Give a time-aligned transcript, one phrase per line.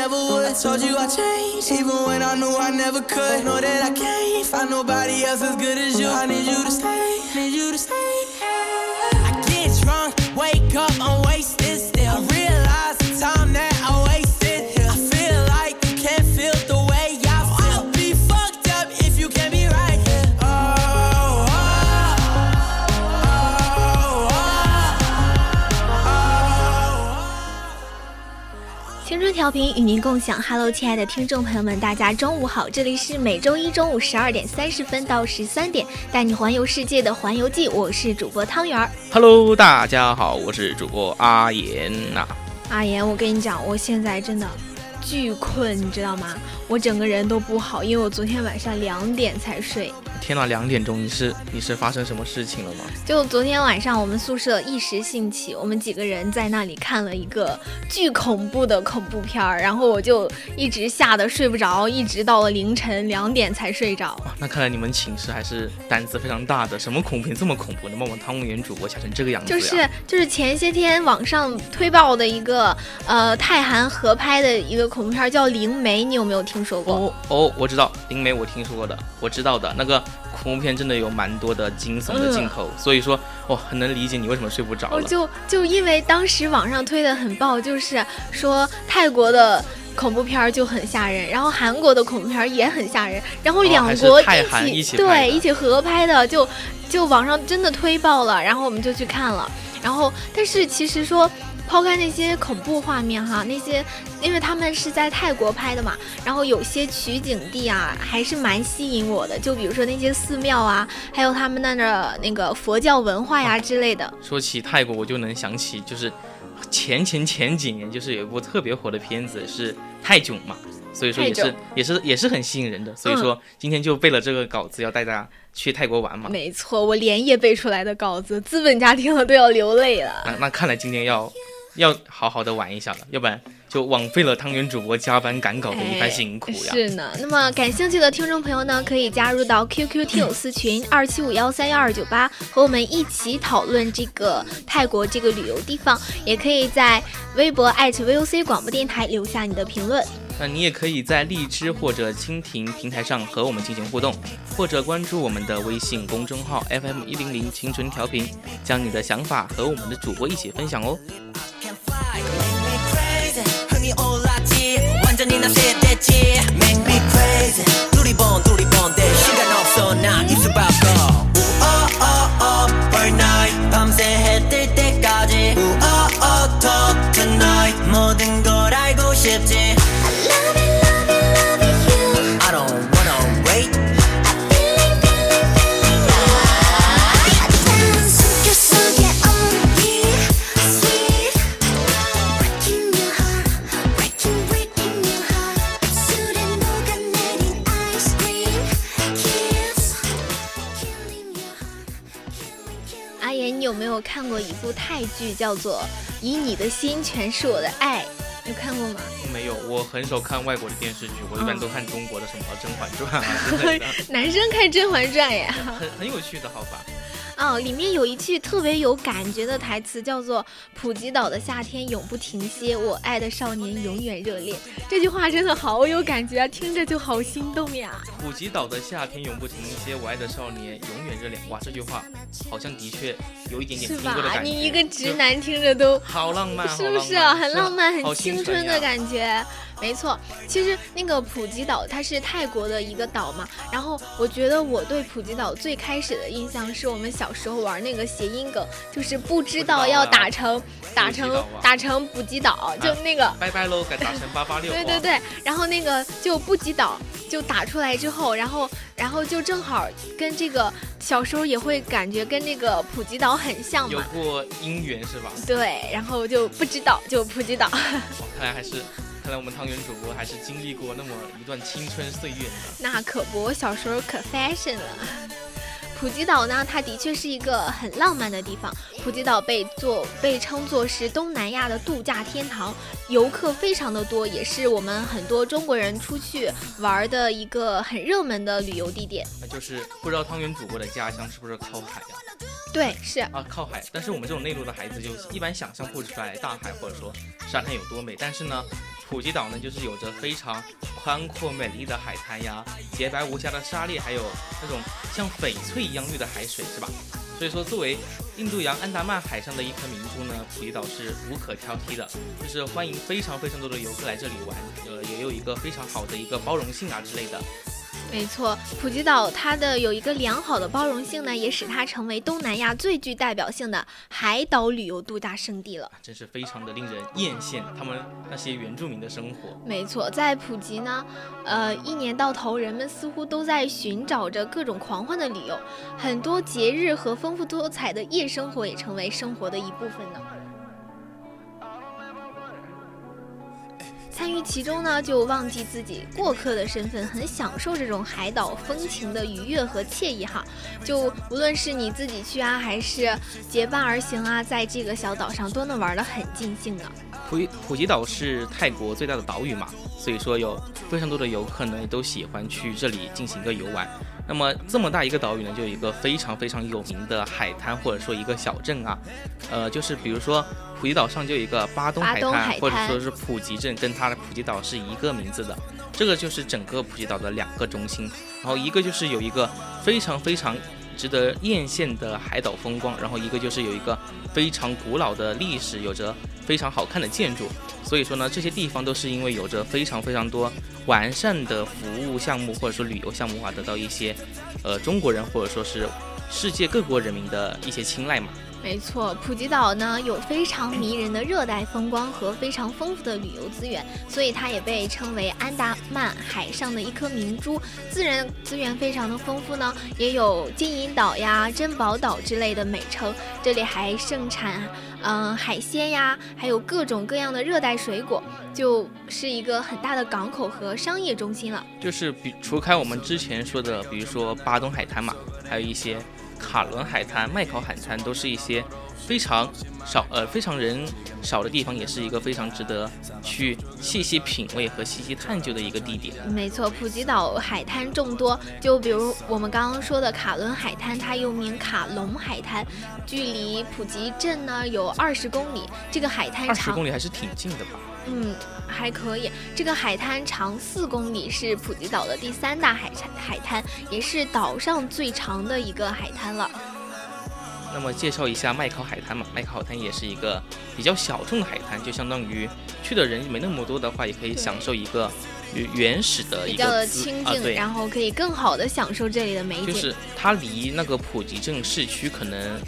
[0.00, 0.56] Never would.
[0.56, 3.44] Told you I changed, even when I knew I never could.
[3.44, 6.08] Know that I can't find nobody else as good as you.
[6.08, 8.29] I need you to stay, need you to stay.
[29.50, 29.76] Oh.
[29.76, 38.88] 与您共享，Hello，亲爱的听众朋友们，大家中午好，这里是每周一中午十二点三十分到十三点带你环游世界的环游记，我是主播汤圆儿。
[39.12, 42.26] Hello，大家好，我是主播阿言呐、
[42.68, 44.46] 阿言，我跟你讲，我现在真的
[45.10, 46.36] 巨困，你知道吗？
[46.68, 49.92] 我整个人都不好，因为我昨天晚上两点才睡。
[50.20, 52.84] 天呐，两点钟，你是你是发生什么事情了吗？
[53.04, 64.14] 就昨天晚上，我们宿舍一时兴起，我们几个人在那里看了一个巨恐怖的恐怖片儿，然后我就一直吓得睡不着，一直到了凌晨两点才睡着。
[64.24, 69.48] 哇， 那看来你们寝室还是胆子非常大的，什么恐怖片这么恐怖，能把我们汤圆主播吓成这个样子？
[69.48, 76.94] 就是就是前些天网上推爆的一个呃泰韩合拍的一个恐怖片叫《灵媒》，你有没有听说过？
[76.94, 84.96] 哦哦，我知道灵媒，我听说过的，我知道的那个恐怖片真的有蛮多的惊悚的镜头，所以说我很能理解你为什么睡不着了。
[84.98, 89.64] 哦就就因为当时网上推的很爆，就是说泰国的。
[89.96, 94.22] 恐怖片就很吓人，然后韩国的恐怖片也很吓人，然后两国
[94.64, 96.48] 一起对一起合拍的，就
[96.88, 99.50] 就网上真的推爆了，然后我们就去看了，
[99.82, 101.28] 然后但是其实说
[101.70, 103.84] 抛开那些恐怖画面哈，那些
[104.20, 114.12] 因为他们是在泰国拍的嘛，然后有些取景地啊还是蛮吸引我的，就比如说那些寺庙啊，还有他们那的那个佛教文化呀之类的。
[114.20, 116.12] 说起泰国，我就能想起就是
[116.72, 120.56] 前前前几年，就是有一部特别火的片子是泰囧嘛，
[120.92, 122.96] 所以说也是也是也是很吸引人的。
[122.96, 126.28] 所以说今天就背了这个稿子，要带大家去泰国玩嘛。
[126.28, 130.10] 没错，我连夜背出来的稿子，资本家听了都要流泪了。
[130.26, 131.32] 那那看来今天要
[131.74, 136.58] 要好好的玩一下了，要不然就枉费了汤圆主播加班赶稿的一番辛苦呀。
[136.70, 147.00] 哎是呢，那么感兴趣的听众朋友呢，可以加入到 QQ 听友私群二七五幺三幺二九八，和我们一起讨论这个泰国这个旅游地方，也可以在
[147.36, 150.04] 微博 @VOC 广播电台留下你的评论。
[150.38, 154.12] 那你也可以在荔枝或者蜻蜓平台上和我们进行互动，
[154.56, 158.28] 或者关注我们的微信公众号 FM 一零零青春调频，
[158.64, 160.98] 将你的想法和我们的主播一起分享哦。
[205.20, 205.82] 剧，叫做
[206.22, 208.02] 《以你的心诠释我的爱》？
[208.48, 209.00] 有看过吗？
[209.32, 215.54] 没有，我很少看外国的电视剧，我一般都看中国的什么《甄嬛传》啊之类的， 男生看《甄嬛传》呀。
[215.78, 216.82] 很很有趣的，好吧？
[217.40, 220.44] 哦，里面有一句特别有感觉的台词，叫做
[220.78, 224.54] “普吉岛的夏天永不停歇，我爱的少年永远热烈”。
[224.90, 227.98] 这句话真的好有感觉啊，听着就好心动呀。
[228.20, 231.40] 普吉岛的夏天永不停歇，我爱的少年永远热恋。
[231.48, 232.04] 哇，这句话
[232.50, 233.16] 好像的确
[233.50, 234.12] 有一点点是吧？
[234.12, 234.50] 听过的感觉。
[234.50, 239.42] 你一个直男听着都好浪漫，是不是好很浪漫、很青春春的感觉？
[239.80, 250.62] 没错，其实那个普吉岛它是泰国的一个岛嘛，然后我觉得我对普吉岛最开始的印象是我们小时候玩那个谐音梗，就是不知道要打成
[250.94, 254.70] 打成打成普吉岛，就那个拜拜喽，改打成八八六。
[254.72, 256.98] 对对对，然后那个就不吉岛
[257.28, 259.88] 就打出来之后，然后然后就正好
[260.18, 265.32] 跟这个小时候也会感觉跟那个普吉岛很像嘛，有过姻缘是吧？
[265.46, 267.68] 对，然后就不知道就普吉岛。
[268.38, 268.82] 看来还是。
[269.22, 272.50] 看来我们汤圆主播还是经历过那么一段青春岁月的。
[272.78, 274.82] 那可不，我小时候可 fashion 了。
[276.00, 278.74] 普吉岛呢，它的确是一个很浪漫的地方。
[279.04, 282.74] 普吉岛被做被称作是东南亚的度假天堂，
[283.08, 289.26] 游客非常的多，也是我们很多中国人出去玩的一个很热门的旅游地点。
[289.42, 292.16] 那就是不知道汤圆主播的家乡是不是靠海呀？
[292.72, 293.82] 对，是啊，靠海。
[293.92, 297.12] 但是我们这种内陆的孩子就一般想象不出来大海或者说
[297.50, 298.16] 沙滩有多美。
[298.18, 298.64] 但是呢。
[299.10, 300.62] 普吉岛呢，就是有着非常
[301.02, 304.22] 宽阔美丽的海滩呀，洁白无瑕的沙粒，还有
[304.62, 304.78] 那种
[305.12, 306.88] 像翡翠一样绿的海水，是吧？
[307.36, 307.98] 所以说，作为
[308.36, 312.08] 印度洋安达曼海上的一颗明珠呢，普吉岛是无可挑剔的，
[312.40, 314.56] 就是欢迎非常非常多的游客来这里玩，
[314.86, 317.42] 呃，也有一个非常好的一个包容性啊之类的。
[318.12, 325.90] 没错，普吉岛它的有一个良好的包容性呢，也使它成为东南亚最具代表性的海岛旅游度假胜地了。
[326.02, 327.98] 真是非常的令人艳羡，他们
[328.28, 329.56] 那些原住民的生活。
[329.64, 331.06] 没错，在普吉呢，
[331.44, 335.58] 呃，一年到头人们似乎都在寻找着各种狂欢的理由，
[335.96, 340.20] 很多节日和丰富多彩的夜生活也成为生活的一部分呢。
[344.20, 350.44] 参与其中呢，就忘记自己过客的身份，很享受这种海岛风情的愉悦和惬意哈。
[350.84, 353.18] 就无论是你自己去啊，还是
[353.48, 356.84] 结伴而行啊，在这个小岛上都能玩得很尽兴的。
[357.30, 359.68] 普普吉岛是泰国最大的岛屿嘛，
[359.98, 363.88] 所以说有非常多的游客呢，都喜欢去这里进行一个游玩。
[364.30, 368.96] 那么这么大一个岛屿呢，就有一个非常非常有名的海滩，或者说一个小镇啊，
[369.50, 370.44] 呃，就是比如说
[370.78, 375.58] 普吉岛上就有一个巴东海滩，或者说是普吉镇，跟它的普吉岛是一个名字的。
[375.92, 378.08] 这个就是整个普吉岛的两个中心，
[378.40, 379.50] 然后一个就是有一个
[379.82, 380.56] 非常非常
[381.00, 383.98] 值得艳羡的海岛风光，然后一个就是有一个
[384.34, 386.14] 非常古老的历史，有着
[386.44, 387.48] 非常好看的建筑。
[387.82, 390.52] 所以说呢，这些地方都是因为有着非常非常多
[390.84, 394.14] 完善的服务项目或者说旅游项目啊，得到一些
[394.62, 395.88] 呃中国人或者说是
[396.30, 398.28] 世界各国人民的一些青睐嘛。
[398.62, 407.60] 没错，普吉岛呢有非常迷人的热带风光和非常丰富的旅游资源，所以它也被称为安达曼海上的一颗明珠。
[407.90, 413.12] 自然资源非常的丰富呢，也有金银岛呀、珍宝岛之类的美称。
[413.42, 414.62] 这里还盛产
[415.02, 418.22] 嗯海鲜呀，还有各种各样的热带水果，
[418.52, 421.64] 就是一个很大的港口和商业中心了。
[421.80, 425.16] 就是比除开我们之前说的，比如说巴东海滩嘛，
[425.48, 425.98] 还有一些。
[426.40, 428.64] 卡伦海滩、麦考海滩都是一些
[429.06, 429.48] 非常
[429.84, 430.84] 少呃非常人
[431.22, 432.90] 少的地方，也是一个非常值得
[433.22, 436.14] 去细细品味和细细探究的一个地点。
[436.28, 442.66] 没错，普吉岛海滩众多，就比如我们刚刚说的卡伦海滩，它又名卡隆海滩，
[443.06, 445.62] 距离普吉镇呢有二十公里。
[445.90, 447.78] 这个海滩长二十公里还是挺近的吧？
[448.06, 448.34] 嗯，
[448.66, 449.30] 还可以。
[449.54, 456.50] 这个海滩长四公里，是普吉岛的第三大海滩海滩，也是岛上最长的一个海滩了。
[457.72, 460.42] 那么介绍一下麦考海滩嘛，麦考海滩也是一个
[460.76, 462.48] 比较小众的海滩，就相当于
[462.82, 465.08] 去的人没那么多的话，也可以享受一个
[465.72, 469.66] 原始的一个清静，然后可以更好的享受这里的美景。
[469.66, 472.60] 就是它离那个普吉镇市区可能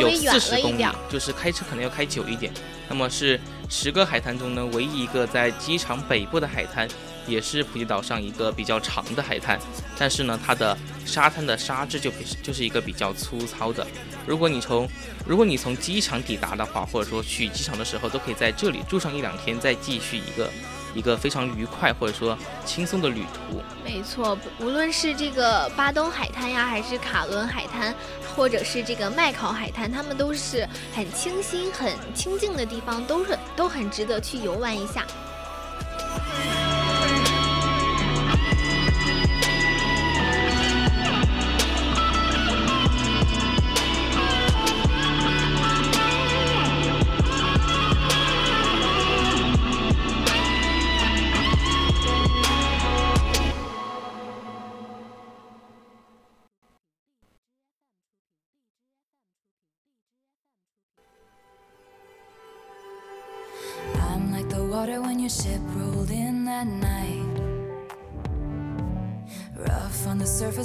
[0.00, 2.50] 有四十公里，就是开车可能要开久一点。
[2.88, 6.88] 那么是十个海滩中呢，唯一一个在机场北部的海滩。
[7.28, 9.58] 也是普吉岛上一个比较长的海滩，
[9.98, 13.84] 但是呢，它的沙滩的沙质就比就是一个比较粗糙的。
[14.24, 14.88] 如果你从
[15.26, 20.48] 如果你从机场抵达的话，或者说去机场的时候，都可以在这里住上一两天，再继续一个
[20.96, 23.60] 一个非常愉快或者说轻松的旅途。
[23.84, 27.94] 没错，无论是这个巴东海滩呀，还是卡伦海滩，
[28.34, 35.04] 或者是这个麦考海滩，他们都是很清新、很清静的地方，都是都很值得去游玩一下。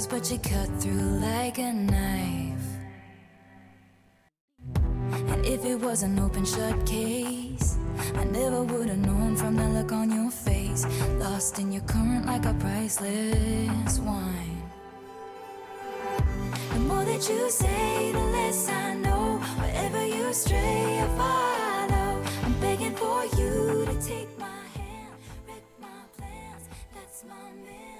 [0.06, 2.68] But you cut through like a knife.
[5.30, 7.76] And if it was an open shut case,
[8.16, 10.86] I never would have known from the look on your face.
[11.18, 14.62] Lost in your current like a priceless wine.
[16.72, 19.38] The more that you say, the less I know.
[19.60, 22.22] Wherever you stray, I follow.
[22.44, 25.14] I'm begging for you to take my hand,
[25.46, 26.64] wreck my plans.
[26.94, 27.91] That's my man.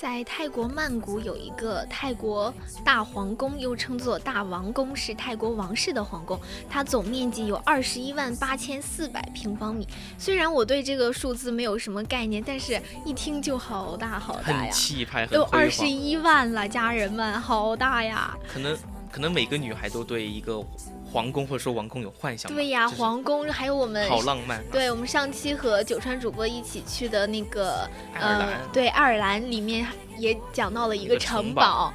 [0.00, 2.50] 在泰国曼谷有一个泰国
[2.82, 6.40] 大皇宫，又称作大王宫，是泰国王室的皇宫。
[6.70, 9.86] 它总面积有二十一万八千四百平方米。
[10.16, 15.42] 虽然我对这个数字没有什么概念，但是一听就好大好大很呀，气派，很都。
[15.52, 18.34] 二十一万了，家人们，好大呀！
[18.50, 18.74] 可能
[19.12, 20.64] 可能每个女孩都对一个
[21.10, 22.52] 皇宫或者说王宫有幻想。
[22.52, 24.64] 对呀，就是皇宫还有我们好浪漫、啊。
[24.70, 29.86] 对我们上期和九川主播一起去的那个爱尔兰呃，对爱尔兰里面
[30.16, 31.92] 也讲到了一一个个城城堡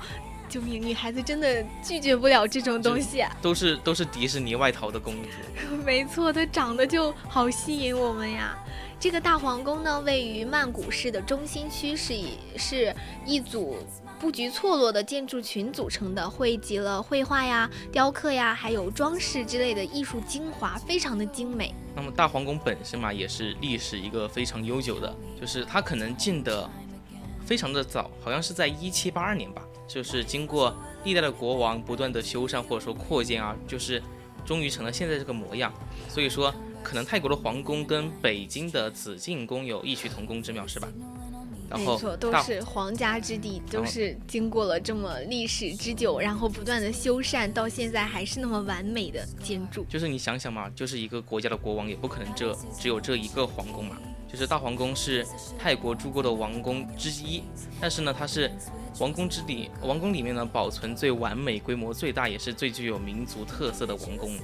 [0.48, 0.82] 救命！
[0.82, 3.36] 女孩子真的拒绝不了这种东西、啊。
[3.42, 5.30] 都是都是迪士尼外逃的公主。
[5.86, 8.58] 没错，她长得就好吸引我们呀。
[8.98, 12.96] 这个大皇宫呢，位于曼谷市的中心区，是以是
[13.26, 13.78] 一组
[14.20, 21.74] 布局错落的建筑群组成的，汇集了绘画呀、雕刻呀，还有装饰之类的艺术精华，非常的精美。
[21.96, 26.70] 那么大皇宫本身嘛，也是历史一个非常悠久的，就是它可能建的
[27.46, 34.02] 非常的早，好像是在一七八二年吧，就是经过历代的国王不断的修缮或者说扩建啊，就是
[34.46, 35.72] 终于成了现在这个模样。
[36.10, 40.88] 所以说，可能泰国的皇宫跟北京的紫禁宫有异曲同工之妙，是吧？
[41.70, 49.86] 然后没错，都是皇家之地，都是经过了这么历史之久，然后不断的修缮，到现在还是那么完美的建筑。
[49.90, 53.98] 就是你想想嘛，就是一个国家的国王，也不可能这只有这一个皇宫嘛。
[54.28, 55.26] 就是大皇宫是
[55.58, 57.42] 泰国诸国的王宫之一，
[57.80, 58.52] 但是呢，它是
[59.00, 64.38] 王宫之地，王宫里面呢保存最完美、规模最大，也是最具有民族特色的王宫。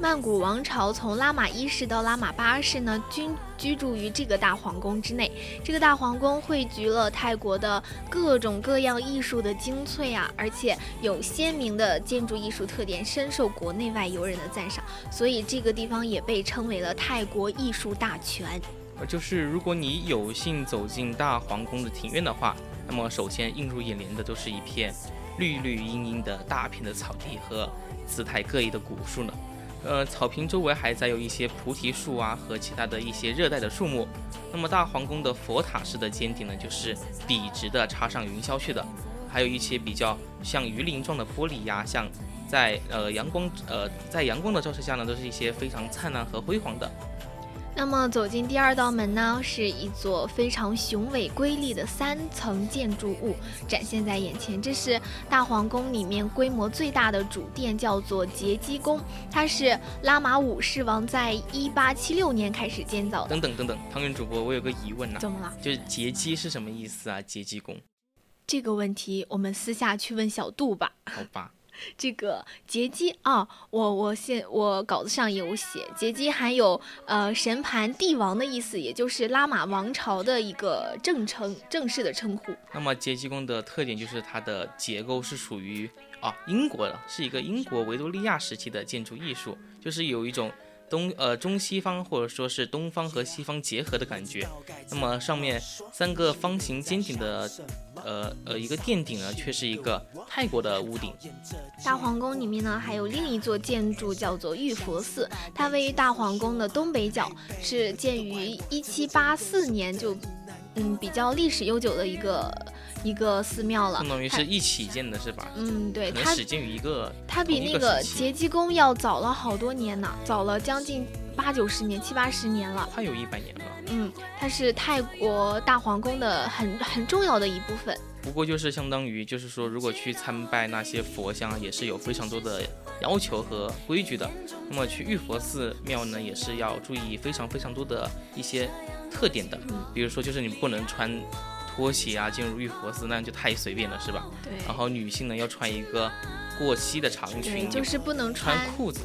[0.00, 5.30] 曼谷王朝从拉玛一世到拉玛八世呢，均居住于这个大皇宫之内。
[5.62, 14.82] 这个大皇宫汇聚了泰国的各种各样艺术的精粹啊，而且有鲜明的建筑艺术特点，深受国内外游人的赞赏。
[15.10, 18.58] 所以这个地方也被称为了泰国艺术大全。
[18.98, 22.56] 呃，就是如果你有幸走进大皇宫的庭院的话，
[22.88, 24.94] 那么首先映入眼帘的都是一片
[25.36, 27.70] 绿绿茵茵的大片的草地和
[28.06, 29.30] 姿态各异的古树呢。
[29.84, 34.06] 呃，草坪周围还栽有一些菩提树啊和其他的一些热带的树木。
[34.52, 36.96] 那么大皇宫的佛塔式的尖顶呢，就是
[37.26, 38.84] 笔直的插上云霄去的，
[39.28, 42.06] 还有一些比较像鱼鳞状的玻璃呀，像
[42.48, 46.90] 在呃阳光呃在阳光的照射下呢，都是一些非常灿烂和辉煌的。
[47.74, 53.34] 那么走进第二道门呢，是一座非常雄伟瑰丽的三层建筑物
[53.66, 54.60] 展现在眼前。
[54.60, 55.00] 这是
[55.30, 59.00] 大皇宫里面规模最大的主殿，叫做杰基宫。
[59.30, 63.30] 它是拉玛五世王在一八七六年开始建造的。
[63.30, 65.52] 等等等等，汤圆主播，我有个疑问呐、怎么了？
[65.62, 67.22] 就是杰基是什么意思啊？
[67.22, 67.76] 杰基宫，
[68.46, 70.92] 这个问题我们私下去问小杜吧。
[71.06, 71.52] 好吧，
[71.96, 82.54] 这个杰基啊，我我现我稿子上有写，杰基还有呃神盘帝王的意思，也就是拉玛王朝的一个正称正式的称呼。
[82.72, 85.88] 那么杰基宫的特点就是它的结构是属于
[86.20, 90.50] 啊英国的，是一个英国维多利亚时期的建筑艺术，就是有一种
[90.90, 94.46] 东呃中西方或者说是东方和西方结合的感觉。
[94.90, 97.48] 那么上面三个方形尖顶的
[98.04, 101.14] 呃呃一个殿顶呢，却是一个泰国的屋顶。
[101.84, 107.30] 大皇宫里面呢，还有另一座建筑叫做玉佛寺，它位于大皇宫的东北角，
[107.62, 110.16] 是建于一七八四年，就
[110.74, 112.52] 嗯比较历史悠久的一个
[113.02, 114.08] 一个寺庙了相。
[114.08, 115.48] 当于是一起建的是吧？
[115.56, 122.88] 嗯，对它始建于一个它比那个时期结基宫要早了好多年呢，早了将近八九十年、七八十年了。
[122.94, 123.64] 它有一百年了。
[123.88, 127.98] 嗯，它是泰国大皇宫的很很重要的一部分。
[128.22, 132.62] 不过就是相当于，就是说，如果去参拜那些佛像啊，也是有非常多的
[133.00, 134.30] 要求和规矩的。
[134.68, 138.68] 那么去玉佛寺庙呢，也是要注意非常非常多的一些
[139.10, 139.58] 特点的。
[139.94, 141.10] 比如说，就是你不能穿
[141.80, 144.26] 拖鞋啊进入玉佛寺，那样就太随便了，是吧？
[144.44, 146.12] 对然后女性呢，要穿一个
[146.58, 149.00] 过膝的长，裙，就是不能穿穿裤子，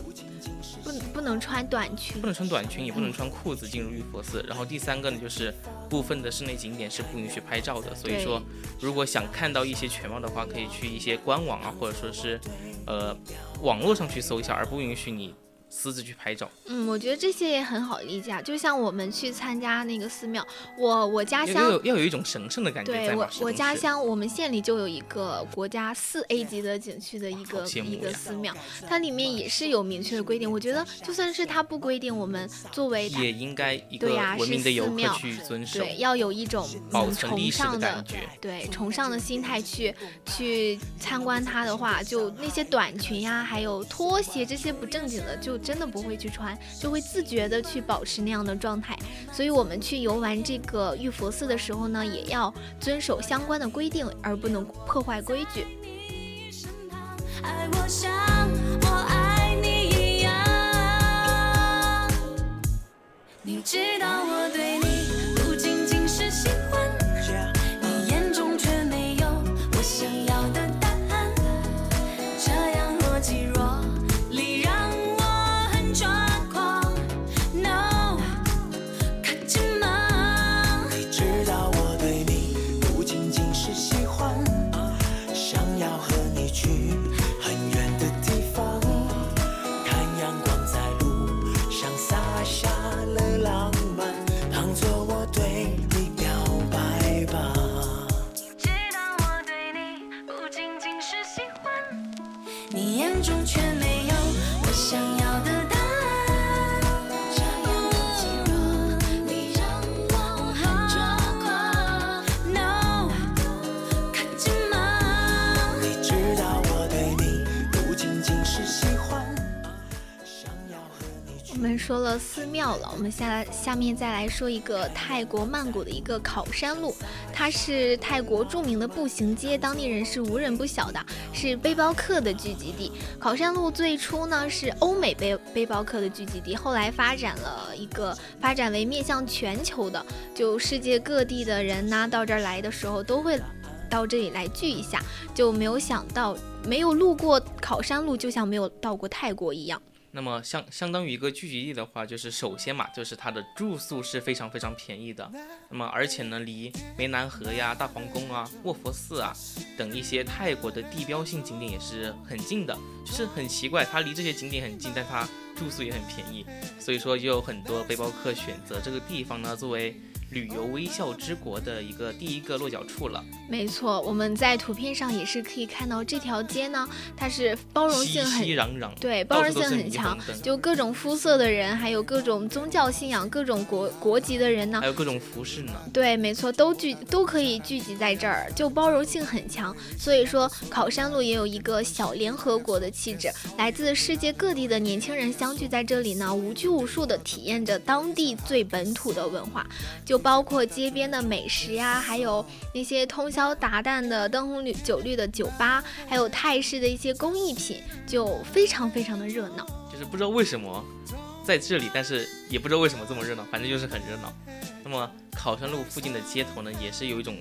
[0.83, 2.27] 不不能穿短裙不。
[2.27, 4.43] 能穿短裙，也不能穿裤子进入玉佛寺。
[4.45, 5.53] 然后第三个呢，就是
[5.89, 7.95] 部分的室内景点是不允许拍照的。
[7.95, 8.41] 所以说，
[8.81, 12.37] 如果想看到一些全貌的话，可以去一些官网啊，或者说是
[12.85, 13.15] 呃
[13.61, 15.33] 网络上去搜一下，而不允许你
[15.77, 18.41] 私自去拍照，嗯，我觉得这些也很好理解啊。
[18.41, 20.45] 就像我们去参加那个寺庙，
[20.77, 28.55] 我我家乡要有要有一种神圣的感觉对我我家乡我们县里就有一个国家四 A 级的景区的一个一个寺庙，
[28.87, 30.49] 它里面也是有明确的规定。
[30.49, 38.29] 我觉得就算是它不规定，我们作为也应该一个对呀文明的游客是寺庙去遵守，对要有一种崇存历史的感觉。
[38.39, 39.93] 对崇尚的心态去
[40.25, 48.95] 去参观它的话，就那些短裙呀，还有拖鞋这些不正经的，就真的不会去穿，就会自觉的去保持那样的状态。
[49.31, 55.65] 所以我们去游玩这个玉佛寺的时候呢，也要遵守相关的规定，而不能破坏规矩。
[57.41, 58.11] 爱我像
[58.81, 59.24] 我爱
[121.85, 126.95] 说了寺庙了，我们下来下面再来说一个泰国曼谷的一个考山路，
[127.31, 130.99] 它是泰国著名的步行街，当地人是无人不晓的，
[131.31, 132.91] 是背包客的聚集地。
[133.19, 143.39] 考山路最初呢是欧美背背包客的聚集地，后来发展了一个发展为面向全球的，就世界各地的人呢到这儿来的时候都会
[143.91, 144.99] 到这里来聚一下，
[145.35, 149.79] 就没有想到没有路过考山路，就像没有到过泰国一样。
[150.15, 155.29] 那么相相当于一个聚集地的话，就是首先嘛，就是它的住宿是非常非常便宜的。
[155.69, 159.35] 那么而且呢，离湄南河呀、大皇宫啊、卧佛寺啊
[159.77, 162.73] 等一些泰国的地标性景点也是很近的。
[163.05, 166.45] 就是很奇怪，它离这些景点很近，但它住宿也很便宜，
[166.79, 169.99] 所以说就有很多背包客选择这个地方呢作为
[170.35, 173.23] 旅游微笑之国的一个第一个落脚处了。
[173.47, 185.71] 没错，我们在图片上也是可以看到这条街呢，它是包容性很熙攘攘，对，包容性很强，就各种肤色的人，还有各种宗教信仰、各种国国籍的人呢还，有各种服饰呢。
[185.93, 189.73] 对，没错，都聚都可以聚集在这儿，就包容性很强。
[189.97, 199.65] 所以说，考山路也有一个小联合国的气质，来自世界各地的年轻人相聚在这里呢，无拘无束地体验着当地最本土的文化，
[200.03, 209.63] 就包括街边的美食呀，还有那些通宵达旦的灯红酒绿的酒吧，还有泰式的一些工艺品，就非常非常的热闹。
[209.91, 210.83] 就是不知道为什么
[211.43, 214.33] 在这里，但是也不知道为什么这么热闹，反正就是很热闹。
[214.83, 217.37] 那么考山路附近的街头呢，也是有一种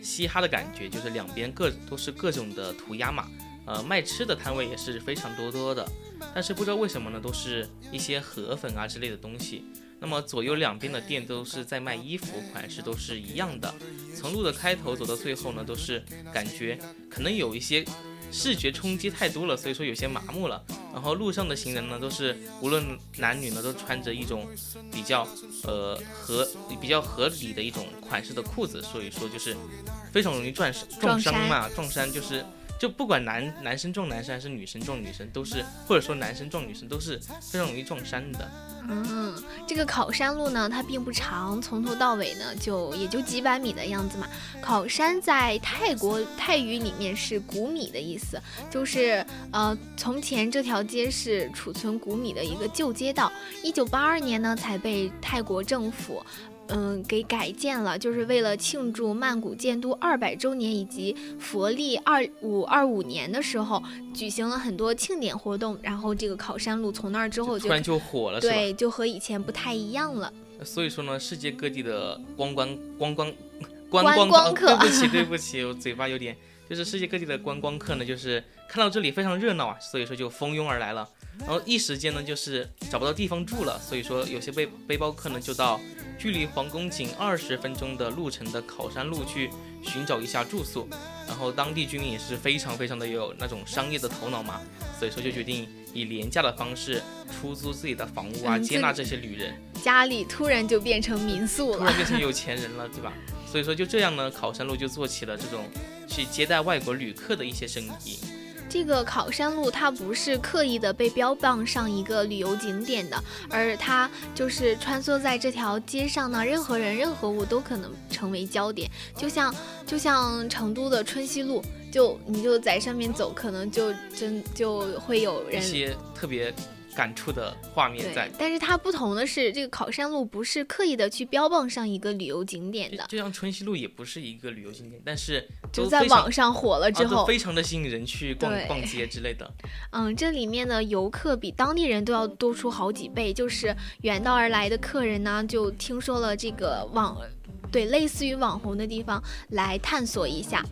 [0.00, 3.28] 嘻哈的感觉，就是两边各都是各种的涂鸦嘛，
[3.66, 5.86] 呃，卖吃的摊位也是非常多多的。
[6.34, 9.66] 但是不知道为什么呢，都是一些河粉啊之类的东西。
[10.02, 13.72] 那么左右两边的店都是在卖衣服，款式都是一样的。
[14.16, 16.76] 从路的开头走到最后呢，都是感觉
[17.08, 17.84] 可能有一些
[18.32, 20.60] 视觉冲击太多了，所以说有些麻木了。
[20.92, 22.84] 然后路上的行人呢，都是无论
[23.18, 24.46] 男女呢，都穿着一种
[24.90, 25.26] 比较
[25.62, 26.46] 呃合
[26.80, 29.56] 比较合理的一种款式的裤子，所以说就是
[30.12, 32.44] 非常容易撞撞伤嘛，撞衫就是。
[32.82, 38.50] 就不管男男生撞男生还是女生撞女生，都是或者说男生撞女生都是非常容易撞衫的。
[38.88, 44.26] 嗯，这个考山路呢，它并不长，从头到尾呢，就也就几百米的样子嘛。
[44.60, 48.36] 考山在泰国泰语里面是谷米的意思，
[48.68, 53.30] 就是呃，从前这条街是储存谷米的一个旧街道，
[53.62, 56.20] 一九八二年呢才被泰国政府。
[56.68, 63.82] 嗯，给改建了，就是为了庆祝曼谷建都二百周年以及佛历二五二五年的时候，
[64.14, 65.78] 举行了很多庆典活动。
[65.82, 70.32] 然后这个考山路从那儿之后就突然就火了，对，就和以前不太一样了。
[70.64, 73.32] 所以说呢，世界各地的观光观光
[73.90, 76.36] 观观光客哦对不起对不起， 我嘴巴有点，
[76.70, 81.06] 就是世界各地的观光客呢，就是看到这里非常热闹啊，所以说就蜂拥而来了。
[81.40, 85.80] 然后一时间呢，就是找不到地方住了，所以说有些背背包客呢，就到
[86.18, 89.50] 距离皇宫仅二十分钟的路程的考山路去
[89.82, 90.88] 寻找一下住宿。
[91.26, 94.60] 然后当地居民也是非常非常的有那种商业的头脑嘛，
[94.98, 101.94] 所以说就决定以廉价的方式出租自己的房屋啊，嗯接纳这些旅人，家里突然就变成民宿了突然。
[101.94, 103.12] 变成有钱人了，对吧？
[103.50, 105.68] 所以说就这样呢，考山路就做起了这种
[106.06, 108.18] 去接待外国旅客的一些生意。
[108.72, 118.90] 这个考山路它不是刻意的被标榜上一个旅游景点的，而它就是穿梭在这条街上呢，任何人、任何物都可能成为焦点。
[119.14, 119.54] 就像
[119.86, 126.50] 就像成都的春熙路，就你就在上面走，可能就真就会有人一些特别
[126.94, 128.30] 感触的画面在。。
[128.38, 139.50] 但是它不同的是，这个考山路不是刻意的去标榜上一个旅游景点的，就就像春熙路也不是一个旅游景点，但是就在网上火了之后，非常的吸引人去逛逛街之类的。
[139.92, 147.16] 嗯，这里面的游客比当地人都要多出好几倍，就是远道而来的客人呢，就听说了这个网，
[147.70, 150.64] 对，类似于网红的地方来探索一下。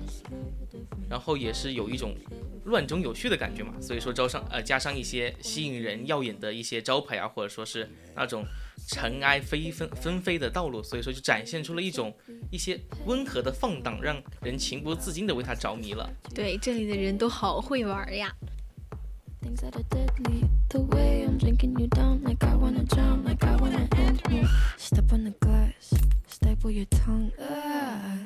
[1.08, 2.14] 然后也是有一种
[2.64, 8.44] 乱中有序的感觉嘛，所以说招商呃加上一些吸引人耀眼的一些招牌啊，或者说是那种
[8.88, 12.14] 尘埃飞纷纷飞的道路，所以说就展现出了一种
[12.50, 16.10] 一些温和的放荡，让人情不自禁的为它着迷了。
[16.34, 18.34] 对，这里的人都好会玩呀。
[19.42, 20.44] Things that are deadly.
[20.68, 24.46] The way I'm drinking you down, like I wanna drown, like I wanna end me.
[24.76, 25.94] Step on the glass,
[26.28, 27.32] staple your tongue.
[27.40, 28.19] Ah,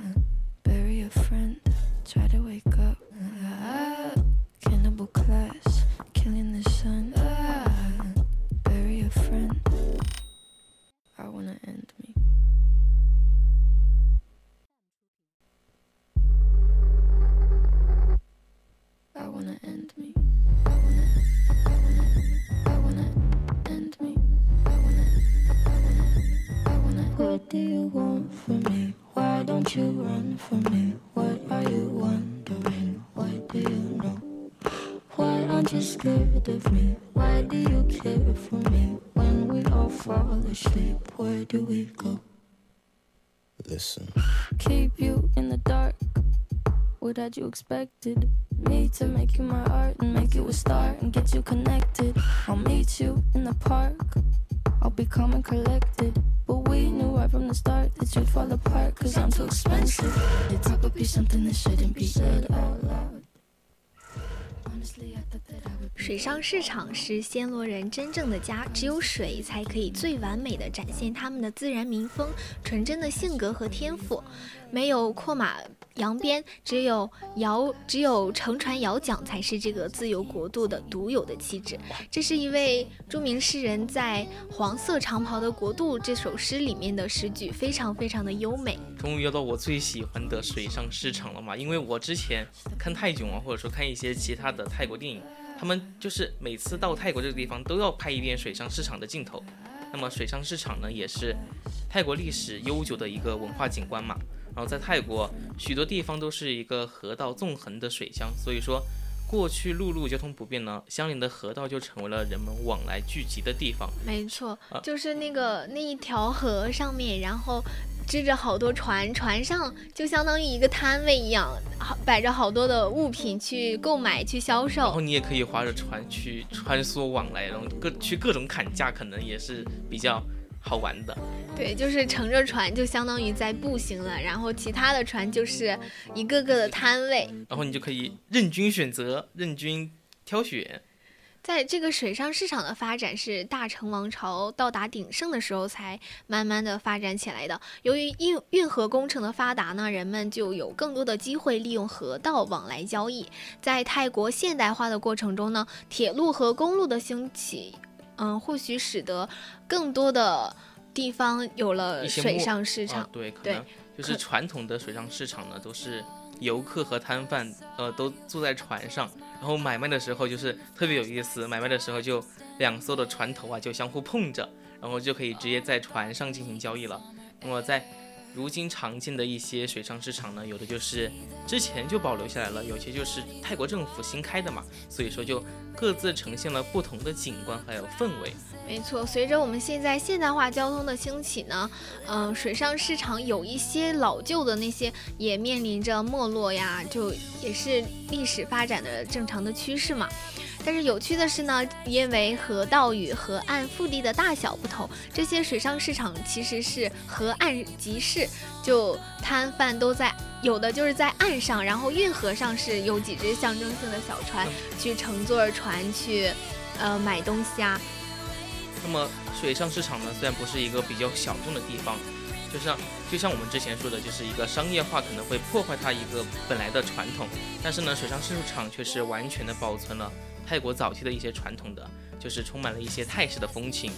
[29.65, 30.93] don't you run from me?
[31.15, 33.03] What are you wondering?
[33.15, 34.51] What do you know?
[35.17, 36.97] Why aren't you scared of me?
[37.15, 38.99] Why do you care for me?
[39.15, 42.21] When we all fall asleep, where do we go?
[43.67, 44.13] Listen.
[44.59, 45.95] keep you in the dark.
[46.99, 48.29] What had you expected?
[48.69, 52.19] Me to make you my art and make you a star and get you connected.
[52.49, 53.97] I'll meet you in the park.
[54.83, 56.23] I'll be calm and collected.
[56.47, 60.15] But we knew right from the start that you'd fall apart cause I'm too expensive.
[60.51, 63.23] It's probably be something that shouldn't be said out loud.
[64.67, 65.94] Honestly, I thought that I would.
[65.97, 72.29] 水上市场是暹罗人真正的家，只有水才可以最完美的展现他们的自然民风、
[72.65, 74.23] 纯真的性格和天赋。
[74.73, 75.55] 没有阔马
[75.95, 81.79] 扬鞭，只有摇，只有乘船摇桨，才是这个自由国度的独有的气质。
[82.11, 88.77] 这是一位著名诗人在《黄色长袍的国度》这首诗里面的诗句，非常非常的优美。
[88.99, 92.45] 终于要到我最喜欢的水上市场了嘛，因为我之前
[92.77, 95.23] 看泰囧啊，或者说看一些其他的泰国电影，
[95.59, 99.43] 他们就是每次到泰国这个地方都要拍一遍水上市场的镜头。
[99.93, 101.37] 那么水上市场呢，也是
[101.89, 104.17] 泰国历史悠久的一个文化景观嘛。
[104.55, 108.81] 然后在泰国许多地方都是一个河道纵横的水乡，所以说
[109.29, 113.91] 过去陆路交通不便呢，相邻的河道就成为了人们往来聚集的地方。
[114.05, 117.63] 没错啊，就是那个那一条河上面，然后
[118.07, 125.01] 支着好多船，船上就相当于一个摊位一样，好摆着好多的物品去购买、去销售然后。
[125.01, 130.23] 你也可以划着船去穿梭往来，然后各去各种砍价，可能也是比较
[130.61, 131.17] 好玩的。
[131.57, 135.79] 对，就是乘着船就相当于在步行了，然后其他的船就是
[136.15, 137.29] 一个个的摊位。
[137.49, 139.91] 然后你就可以任君选择，任君
[140.25, 140.83] 挑选。
[141.45, 147.61] 在这个水上市场的发展是大成王朝到达鼎盛的时候才慢慢的发展起来的。
[147.83, 153.27] 由于运运河工程的发达呢，人们就有更多的机会利用河道往来交易。
[153.61, 157.77] 在泰国现代化的过程中呢，铁路和公路的兴起，
[158.17, 159.29] 嗯，或许使得
[159.69, 160.57] 更多的
[160.95, 163.03] 地方有了水上市场。
[163.03, 163.65] 啊，对，可对能
[163.99, 166.03] 就是传统的水上市场呢，都是
[166.41, 172.25] 游客和摊贩呃都坐在船上，然后买卖的时候就是特别有意思，买卖的时候就
[172.59, 174.49] 两艘的船头啊就相互碰着，
[174.81, 177.01] 然后就可以直接在船上进行交易了。
[177.41, 177.87] 那么在
[178.35, 181.11] 如今常见的一些水上市场呢，有的就是
[181.47, 185.43] 之前就保留下来了，有些就是泰国政府新开的嘛，所以说就
[185.77, 188.33] 各自呈现了不同的景观还有氛围。
[188.67, 191.71] 没错，随着我们现在现代化交通的兴起呢，
[192.09, 200.09] 嗯、水上市场有一些老旧的那些也面临着没落呀，就也是历史发展的正常的趋势嘛。
[200.65, 208.27] 但是有趣的是呢，因为河道与河岸腹地的大小不同，这些水上市场其实是河岸集市，
[208.63, 214.49] 就摊贩都在，有的就是在岸上，然后运河上是有几只象征性的小船，
[214.81, 216.31] 去乘坐着船去，
[216.79, 217.79] 呃，买东西啊。
[218.83, 221.97] 那么水上市场呢，虽然不是一个比较小众的地方，
[222.53, 222.79] 就像
[223.13, 227.29] 就像我们之前说的，就是一个商业化可能会破坏它一个本来的传统，
[227.63, 230.11] 但是呢，水上市场却是完全的保存了
[230.47, 233.93] 泰国早期的一些传统的，就是充满了一些泰式的风情。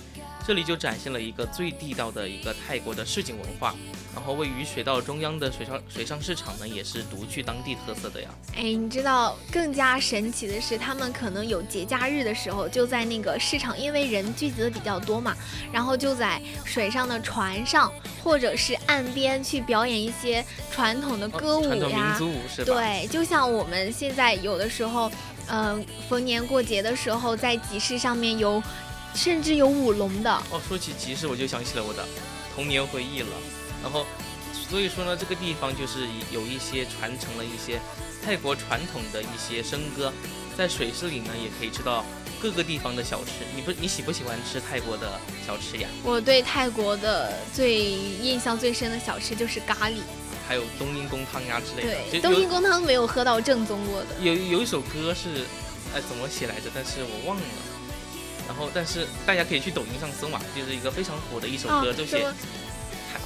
[0.47, 3.75] 这里就展现了一个最地道的一个泰国的市井文化。
[4.15, 8.31] 然后位于水道中央的水上水上市场呢，也是独具当地特色的呀。
[8.55, 15.37] 哎，你知道更加神奇的是，他们可能有节假日的时候，就在那个市场，因为人聚集的比较多嘛，
[15.71, 22.15] 然后就在水上的船上或者是岸边去表演一些传统的歌舞传统民。
[22.17, 22.73] 族舞是吧？
[22.73, 25.11] 对，就像我们现在有的时候，
[25.49, 28.63] 嗯、逢年过节的时候，在集市上面有，
[29.15, 30.31] 甚至有舞龙的。
[30.51, 32.05] 哦，说起集市，我就想起了我的
[32.55, 33.29] 童年回忆了。
[33.83, 34.07] 然后，
[34.69, 37.81] 所以说呢，这个地方就是有一些传承了一些
[38.25, 40.13] 泰国传统的一些笙歌，
[40.57, 42.05] 在水市里呢也可以吃到
[42.43, 43.31] 各个地方的小吃。
[43.55, 45.89] 你不你喜不喜欢吃泰国的小吃呀？
[46.03, 49.99] 我对泰国的最印象最深的小吃就是咖喱，
[50.47, 51.99] 还有冬阴功汤呀之类的。
[52.11, 54.09] 对，冬阴功汤没有喝到正宗过的。
[54.21, 55.45] 有有一首歌是，
[55.95, 56.71] 哎怎么写来着？
[56.75, 57.43] 但是我忘了。
[58.49, 62.25] 然后，但是大家可以去抖音上搜嘛，就是一个非常火的一首歌，就写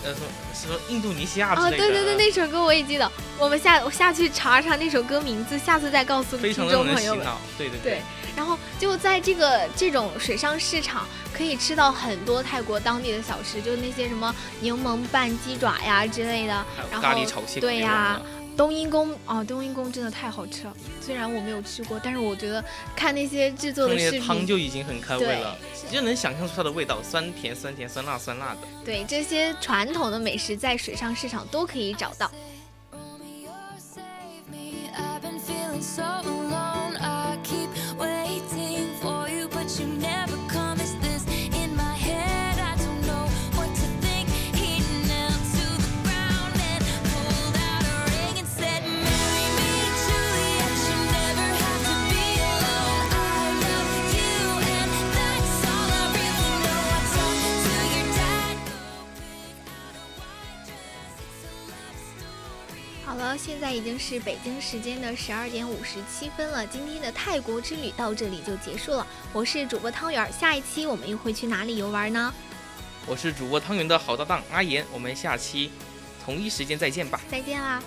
[0.04, 1.86] 呃什么什么印度尼西亚之啊，类的。
[1.86, 3.10] 对对对，那首歌我也记得。
[3.38, 7.26] 我们下我下去查查那首歌名字，下次再告诉听众朋友们。
[7.56, 8.02] 对对对，
[8.36, 16.52] 然后就在这个这种水上市场，可以吃到很多泰国当地的小吃，就那些什么柠檬拌鸡爪呀之类的。
[16.90, 17.60] 然后咖喱炒蟹。
[17.60, 18.20] 对呀呀、
[18.60, 20.76] 冬阴功啊，冬阴功真的太好吃了。
[21.00, 22.62] 虽然我没有吃过，但是我觉得
[22.94, 25.56] 看那些制作的视那些汤频，就已经很开胃了，
[25.90, 28.58] 就能想象出它的味道，酸甜酸甜酸辣酸辣的。
[28.84, 32.30] 对这些传统的美食，在水上市场都可以找到。
[63.30, 69.06] 了，现在已经是北京时间的十二点五十七分了，今天的泰国之旅到这里就结束了。
[69.32, 72.34] 我是主播汤圆儿，下一期我们又会去哪里游玩呢？
[73.06, 75.70] 我是主播汤圆的好搭档阿言，我们下期
[76.24, 77.20] 同一时间再见吧。
[77.30, 77.80] 再见啦！